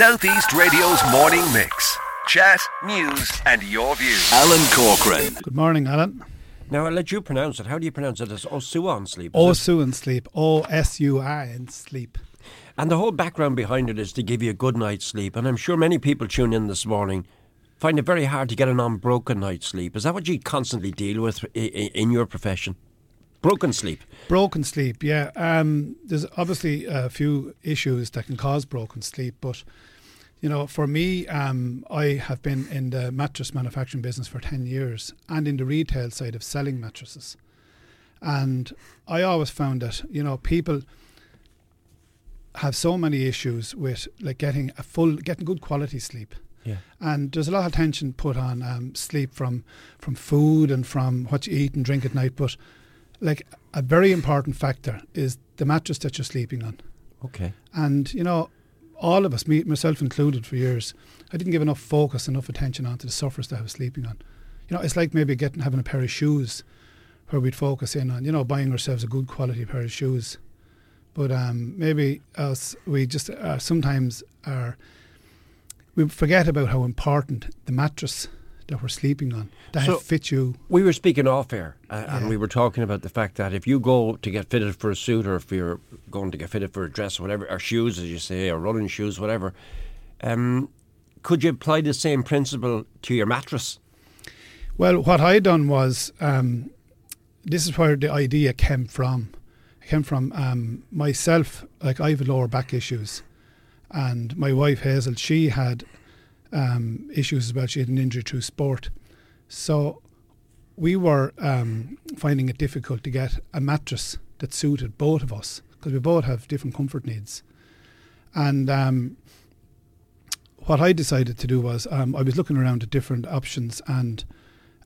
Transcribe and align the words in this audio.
Southeast 0.00 0.54
Radio's 0.54 0.98
morning 1.12 1.42
mix. 1.52 1.98
Chat, 2.26 2.58
news, 2.86 3.30
and 3.44 3.62
your 3.62 3.94
views. 3.96 4.32
Alan 4.32 4.66
Corcoran. 4.72 5.34
Good 5.42 5.54
morning, 5.54 5.86
Alan. 5.86 6.24
Now 6.70 6.86
I'll 6.86 6.92
let 6.92 7.12
you 7.12 7.20
pronounce 7.20 7.60
it. 7.60 7.66
How 7.66 7.78
do 7.78 7.84
you 7.84 7.92
pronounce 7.92 8.18
it? 8.22 8.32
It's 8.32 8.46
Osuan 8.46 9.06
sleep. 9.06 9.32
is 9.36 9.38
it? 9.38 9.70
Osu 9.70 9.82
and 9.82 9.94
sleep. 9.94 10.26
O 10.34 10.62
S 10.62 11.00
U 11.00 11.18
I 11.20 11.44
and 11.44 11.70
sleep. 11.70 12.16
And 12.78 12.90
the 12.90 12.96
whole 12.96 13.10
background 13.12 13.56
behind 13.56 13.90
it 13.90 13.98
is 13.98 14.14
to 14.14 14.22
give 14.22 14.42
you 14.42 14.48
a 14.48 14.54
good 14.54 14.74
night's 14.74 15.04
sleep. 15.04 15.36
And 15.36 15.46
I'm 15.46 15.58
sure 15.58 15.76
many 15.76 15.98
people 15.98 16.26
tune 16.26 16.54
in 16.54 16.66
this 16.66 16.86
morning 16.86 17.26
find 17.76 17.98
it 17.98 18.06
very 18.06 18.24
hard 18.24 18.48
to 18.48 18.56
get 18.56 18.68
an 18.68 18.80
unbroken 18.80 19.38
night's 19.38 19.66
sleep. 19.66 19.94
Is 19.96 20.04
that 20.04 20.14
what 20.14 20.26
you 20.26 20.38
constantly 20.40 20.92
deal 20.92 21.20
with 21.20 21.44
i- 21.54 21.58
i- 21.58 21.90
in 21.94 22.10
your 22.10 22.24
profession? 22.24 22.74
Broken 23.42 23.72
sleep. 23.72 24.02
Broken 24.28 24.64
sleep, 24.64 25.02
yeah. 25.02 25.30
Um, 25.34 25.96
there's 26.04 26.26
obviously 26.36 26.84
a 26.84 27.08
few 27.08 27.54
issues 27.62 28.10
that 28.10 28.26
can 28.26 28.36
cause 28.36 28.64
broken 28.66 29.00
sleep, 29.00 29.34
but 29.40 29.64
you 30.40 30.48
know, 30.48 30.66
for 30.66 30.86
me, 30.86 31.26
um, 31.28 31.84
I 31.90 32.04
have 32.14 32.42
been 32.42 32.66
in 32.68 32.90
the 32.90 33.12
mattress 33.12 33.54
manufacturing 33.54 34.02
business 34.02 34.26
for 34.28 34.40
ten 34.40 34.66
years 34.66 35.12
and 35.28 35.48
in 35.48 35.56
the 35.56 35.64
retail 35.64 36.10
side 36.10 36.34
of 36.34 36.42
selling 36.42 36.80
mattresses, 36.80 37.36
and 38.20 38.72
I 39.08 39.22
always 39.22 39.50
found 39.50 39.80
that 39.82 40.02
you 40.10 40.22
know 40.22 40.36
people 40.36 40.82
have 42.56 42.76
so 42.76 42.98
many 42.98 43.24
issues 43.26 43.74
with 43.74 44.08
like 44.20 44.38
getting 44.38 44.70
a 44.76 44.82
full, 44.82 45.16
getting 45.16 45.44
good 45.44 45.60
quality 45.60 45.98
sleep. 45.98 46.34
Yeah. 46.62 46.76
and 47.00 47.32
there's 47.32 47.48
a 47.48 47.52
lot 47.52 47.60
of 47.60 47.72
attention 47.72 48.12
put 48.12 48.36
on 48.36 48.62
um, 48.62 48.94
sleep 48.94 49.32
from 49.32 49.64
from 49.98 50.14
food 50.14 50.70
and 50.70 50.86
from 50.86 51.24
what 51.30 51.46
you 51.46 51.56
eat 51.56 51.74
and 51.74 51.82
drink 51.82 52.04
at 52.04 52.14
night. 52.14 52.36
But 52.36 52.56
like 53.20 53.46
a 53.74 53.82
very 53.82 54.12
important 54.12 54.56
factor 54.56 55.00
is 55.14 55.38
the 55.56 55.64
mattress 55.64 55.98
that 55.98 56.18
you're 56.18 56.24
sleeping 56.24 56.62
on. 56.62 56.80
Okay. 57.24 57.52
And 57.74 58.12
you 58.14 58.24
know, 58.24 58.50
all 58.96 59.24
of 59.24 59.34
us, 59.34 59.46
me 59.46 59.62
myself 59.64 60.00
included, 60.00 60.46
for 60.46 60.56
years, 60.56 60.94
I 61.32 61.36
didn't 61.36 61.52
give 61.52 61.62
enough 61.62 61.80
focus, 61.80 62.28
enough 62.28 62.48
attention 62.48 62.86
onto 62.86 63.06
the 63.06 63.12
surface 63.12 63.46
that 63.48 63.58
I 63.58 63.62
was 63.62 63.72
sleeping 63.72 64.06
on. 64.06 64.18
You 64.68 64.76
know, 64.76 64.82
it's 64.82 64.96
like 64.96 65.14
maybe 65.14 65.34
getting 65.34 65.62
having 65.62 65.80
a 65.80 65.82
pair 65.84 66.00
of 66.00 66.10
shoes, 66.10 66.62
where 67.30 67.40
we'd 67.40 67.56
focus 67.56 67.96
in 67.96 68.10
on 68.10 68.24
you 68.24 68.32
know 68.32 68.44
buying 68.44 68.70
ourselves 68.72 69.04
a 69.04 69.06
good 69.06 69.26
quality 69.26 69.64
pair 69.64 69.82
of 69.82 69.92
shoes. 69.92 70.38
But 71.14 71.32
um, 71.32 71.78
maybe 71.78 72.22
us 72.36 72.76
we 72.86 73.06
just 73.06 73.30
uh, 73.30 73.58
sometimes 73.58 74.22
are 74.46 74.76
we 75.96 76.08
forget 76.08 76.46
about 76.46 76.68
how 76.68 76.84
important 76.84 77.54
the 77.66 77.72
mattress 77.72 78.28
that 78.70 78.80
we're 78.80 78.88
sleeping 78.88 79.34
on 79.34 79.50
that 79.72 79.86
So- 79.86 79.96
fit 79.98 80.30
you. 80.30 80.54
We 80.68 80.82
were 80.82 80.92
speaking 80.92 81.26
off 81.26 81.52
air, 81.52 81.76
uh, 81.90 82.04
Yeah. 82.06 82.16
and 82.16 82.28
we 82.28 82.36
were 82.36 82.46
talking 82.48 82.82
about 82.82 83.02
the 83.02 83.08
fact 83.08 83.34
that 83.36 83.52
if 83.52 83.66
you 83.66 83.78
go 83.80 84.16
to 84.16 84.30
get 84.30 84.48
fitted 84.48 84.76
for 84.76 84.90
a 84.90 84.96
suit, 84.96 85.26
or 85.26 85.36
if 85.36 85.50
you're 85.52 85.80
going 86.10 86.30
to 86.30 86.38
get 86.38 86.50
fitted 86.50 86.72
for 86.72 86.84
a 86.84 86.90
dress, 86.90 87.18
or 87.18 87.24
whatever, 87.24 87.50
or 87.50 87.58
shoes, 87.58 87.98
as 87.98 88.04
you 88.04 88.18
say, 88.18 88.48
or 88.50 88.58
running 88.58 88.88
shoes, 88.88 89.18
whatever, 89.20 89.52
um, 90.22 90.68
could 91.22 91.42
you 91.44 91.50
apply 91.50 91.80
the 91.82 91.92
same 91.92 92.22
principle 92.22 92.84
to 93.02 93.14
your 93.14 93.26
mattress? 93.26 93.78
Well, 94.78 95.02
what 95.02 95.20
I 95.20 95.40
done 95.40 95.68
was 95.68 96.12
um, 96.20 96.70
this 97.44 97.66
is 97.66 97.76
where 97.76 97.96
the 97.96 98.10
idea 98.10 98.52
came 98.52 98.86
from. 98.86 99.30
It 99.82 99.88
came 99.88 100.02
from 100.04 100.32
um, 100.32 100.84
myself. 100.92 101.64
Like 101.82 102.00
I 102.00 102.10
have 102.10 102.20
lower 102.26 102.48
back 102.48 102.72
issues, 102.72 103.22
and 103.90 104.36
my 104.38 104.52
wife 104.52 104.80
Hazel, 104.82 105.14
she 105.16 105.48
had 105.48 105.84
um, 106.52 107.08
issues 107.14 107.46
as 107.46 107.54
well. 107.54 107.66
She 107.66 107.80
had 107.80 107.88
an 107.88 107.98
injury 107.98 108.22
through 108.22 108.42
sport, 108.42 108.90
so 109.48 110.02
we 110.76 110.96
were 110.96 111.32
um, 111.38 111.98
finding 112.16 112.48
it 112.48 112.58
difficult 112.58 113.02
to 113.04 113.10
get 113.10 113.38
a 113.52 113.60
mattress 113.60 114.18
that 114.38 114.54
suited 114.54 114.96
both 114.96 115.22
of 115.22 115.32
us 115.32 115.62
because 115.72 115.92
we 115.92 115.98
both 115.98 116.24
have 116.24 116.48
different 116.48 116.74
comfort 116.74 117.04
needs, 117.06 117.42
and. 118.34 118.68
Um, 118.70 119.16
what 120.66 120.78
I 120.78 120.92
decided 120.92 121.38
to 121.38 121.46
do 121.46 121.58
was 121.58 121.88
um, 121.90 122.14
I 122.14 122.20
was 122.22 122.36
looking 122.36 122.58
around 122.58 122.82
at 122.82 122.90
different 122.90 123.26
options 123.26 123.80
and 123.86 124.22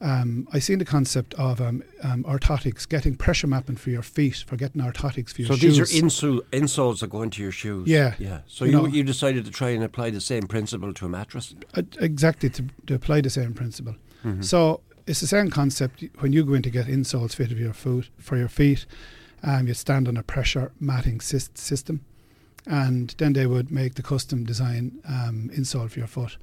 um, 0.00 0.46
I 0.52 0.58
seen 0.58 0.78
the 0.78 0.84
concept 0.84 1.34
of 1.34 1.60
um, 1.60 1.82
um, 2.02 2.24
orthotics, 2.24 2.88
getting 2.88 3.14
pressure 3.16 3.46
mapping 3.46 3.76
for 3.76 3.90
your 3.90 4.02
feet, 4.02 4.44
for 4.46 4.56
getting 4.56 4.82
orthotics 4.82 5.30
for 5.32 5.42
your 5.42 5.48
So 5.48 5.56
shoes. 5.56 5.78
these 5.78 5.80
are 5.80 6.04
insole, 6.04 6.40
insoles 6.50 7.00
that 7.00 7.10
go 7.10 7.22
into 7.22 7.42
your 7.42 7.52
shoes. 7.52 7.86
Yeah. 7.88 8.14
yeah. 8.18 8.40
So 8.46 8.64
You 8.64 8.70
you, 8.72 8.76
know- 8.78 8.86
you 8.88 9.02
decided 9.04 9.44
to 9.44 9.50
try 9.50 9.70
and 9.70 9.82
apply 9.84 10.10
the 10.10 10.20
same 10.20 10.42
principle 10.42 10.92
to 10.92 11.06
a 11.06 11.08
mattress. 11.08 11.54
Uh, 11.74 11.82
exactly 12.00 12.50
to, 12.50 12.64
to 12.86 12.94
apply 12.94 13.20
the 13.22 13.30
same 13.30 13.54
principle. 13.54 13.94
Mm-hmm. 14.24 14.42
So 14.42 14.80
it's 15.06 15.20
the 15.20 15.26
same 15.26 15.50
concept 15.50 16.02
when 16.18 16.32
you 16.32 16.44
go 16.44 16.54
in 16.54 16.62
to 16.62 16.70
get 16.70 16.86
insoles 16.86 17.34
fitted 17.34 17.56
for 17.56 17.62
your 17.62 17.72
foot 17.74 18.10
for 18.18 18.36
your 18.36 18.48
feet. 18.48 18.86
Um, 19.42 19.66
you 19.68 19.74
stand 19.74 20.08
on 20.08 20.16
a 20.16 20.22
pressure 20.22 20.72
matting 20.80 21.18
sys- 21.18 21.56
system, 21.56 22.00
and 22.66 23.14
then 23.18 23.34
they 23.34 23.46
would 23.46 23.70
make 23.70 23.94
the 23.94 24.02
custom 24.02 24.44
design 24.44 24.92
um, 25.06 25.50
insole 25.54 25.90
for 25.90 25.98
your 25.98 26.08
foot. 26.08 26.38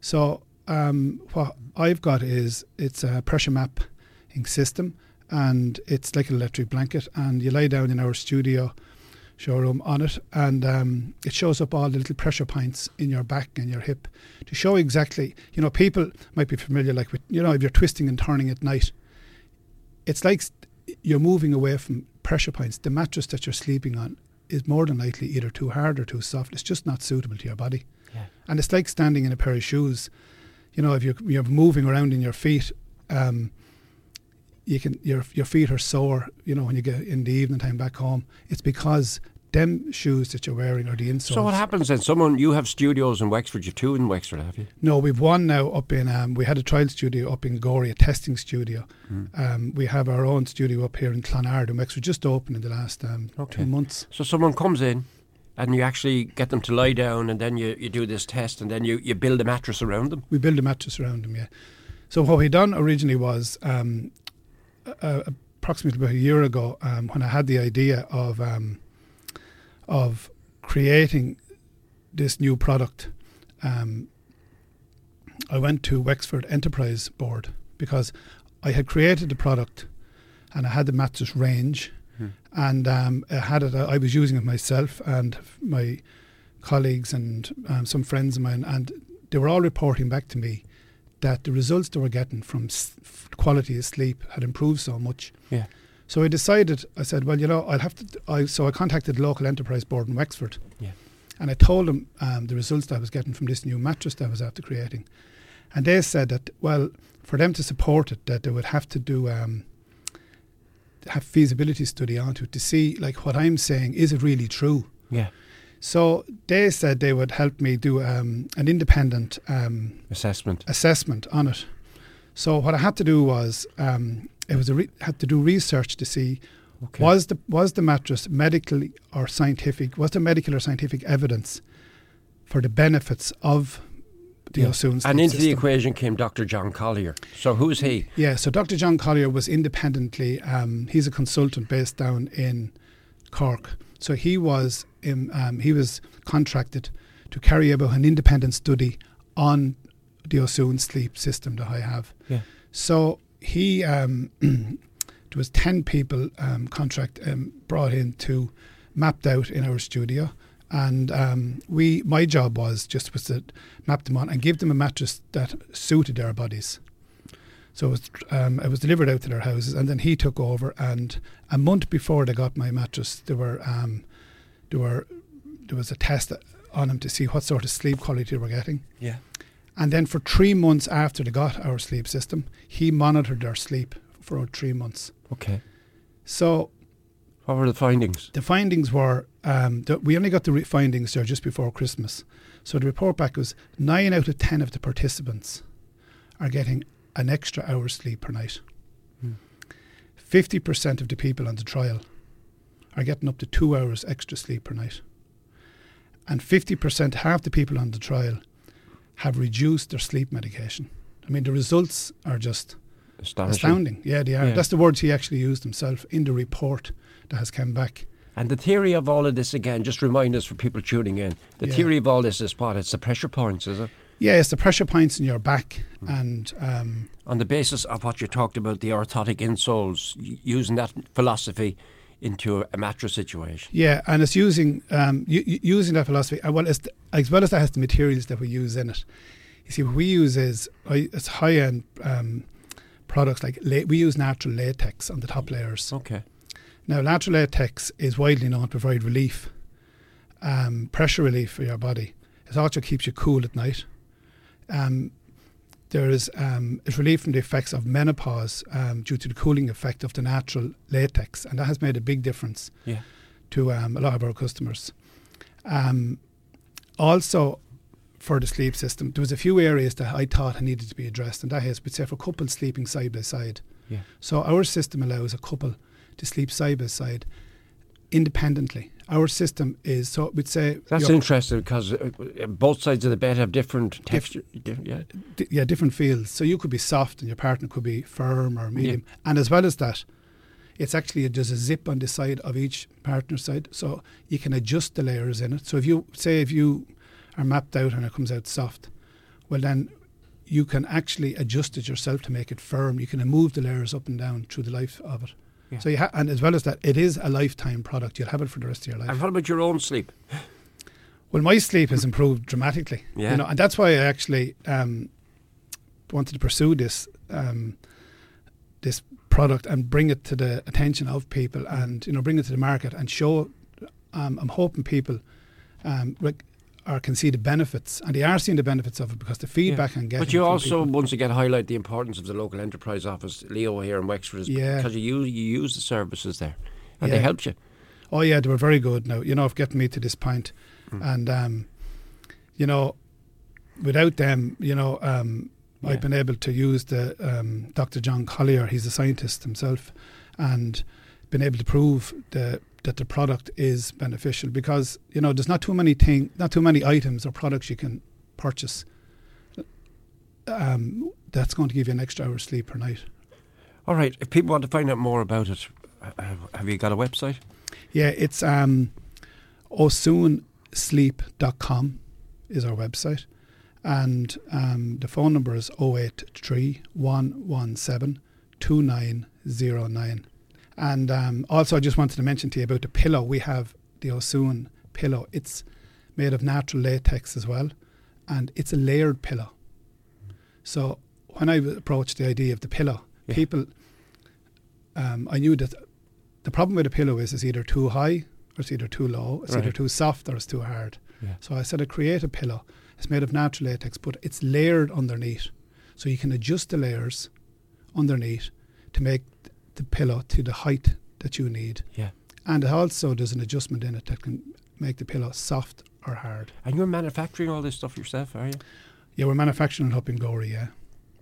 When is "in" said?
7.90-7.98, 12.98-13.10, 29.24-29.32, 32.12-32.20, 37.02-37.24, 43.20-43.28, 43.94-44.08, 45.92-46.08, 47.44-47.58, 51.12-51.20, 51.70-51.76, 52.56-52.62, 54.80-55.04, 100.08-100.14, 142.34-142.72, 145.02-145.30, 157.92-158.12, 159.50-159.64, 216.10-216.24, 221.18-221.36, 225.18-225.24, 238.76-238.90, 295.42-295.52, 334.00-334.06, 413.84-413.94, 420.08-420.16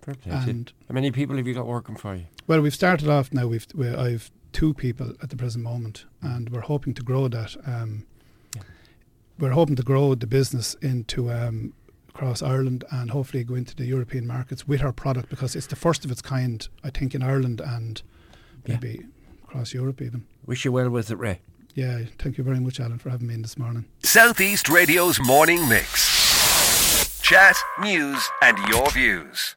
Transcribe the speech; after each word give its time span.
Fair 0.01 0.15
play 0.15 0.31
to 0.31 0.43
you. 0.45 0.49
And 0.49 0.73
How 0.89 0.93
many 0.93 1.11
people 1.11 1.37
have 1.37 1.47
you 1.47 1.53
got 1.53 1.65
working 1.67 1.95
for 1.95 2.15
you? 2.15 2.25
well, 2.47 2.59
we've 2.61 2.73
started 2.73 3.07
off 3.07 3.31
now. 3.31 3.47
We've 3.47 3.65
we, 3.73 3.87
I've 3.89 4.31
two 4.51 4.73
people 4.73 5.13
at 5.23 5.29
the 5.29 5.37
present 5.37 5.63
moment, 5.63 6.05
and 6.21 6.49
we're 6.49 6.61
hoping 6.61 6.93
to 6.95 7.01
grow 7.03 7.27
that. 7.29 7.55
Um, 7.65 8.05
Yeah. 8.55 8.63
We're 9.39 9.51
hoping 9.51 9.75
to 9.77 9.83
grow 9.83 10.13
the 10.15 10.27
business 10.27 10.75
into 10.81 11.31
um, 11.31 11.73
across 12.09 12.41
Ireland 12.43 12.83
and 12.91 13.11
hopefully 13.11 13.43
go 13.45 13.55
into 13.55 13.75
the 13.75 13.85
European 13.85 14.27
markets 14.27 14.67
with 14.67 14.81
our 14.83 14.91
product 14.93 15.29
because 15.29 15.55
it's 15.55 15.67
the 15.67 15.75
first 15.75 16.03
of 16.05 16.11
its 16.11 16.21
kind, 16.21 16.67
I 16.83 16.89
think, 16.89 17.15
in 17.15 17.23
Ireland 17.23 17.61
and 17.61 18.01
Yeah. 18.65 18.77
maybe 18.81 19.05
across 19.43 19.73
Europe 19.73 20.01
even. 20.01 20.25
Wish 20.45 20.65
you 20.65 20.71
well 20.71 20.89
with 20.89 21.11
it, 21.11 21.15
Ray. 21.17 21.39
Yeah, 21.75 22.03
thank 22.19 22.37
you 22.37 22.43
very 22.43 22.59
much, 22.59 22.79
Alan, 22.79 22.99
for 22.99 23.09
having 23.09 23.27
me 23.27 23.33
in 23.33 23.41
this 23.41 23.57
morning. 23.57 23.85
Southeast 24.03 24.69
Radio's 24.69 25.19
morning 25.19 25.67
mix. 25.67 27.19
Chat, 27.21 27.55
news, 27.79 28.29
and 28.41 28.57
your 28.69 28.89
views. 28.91 29.55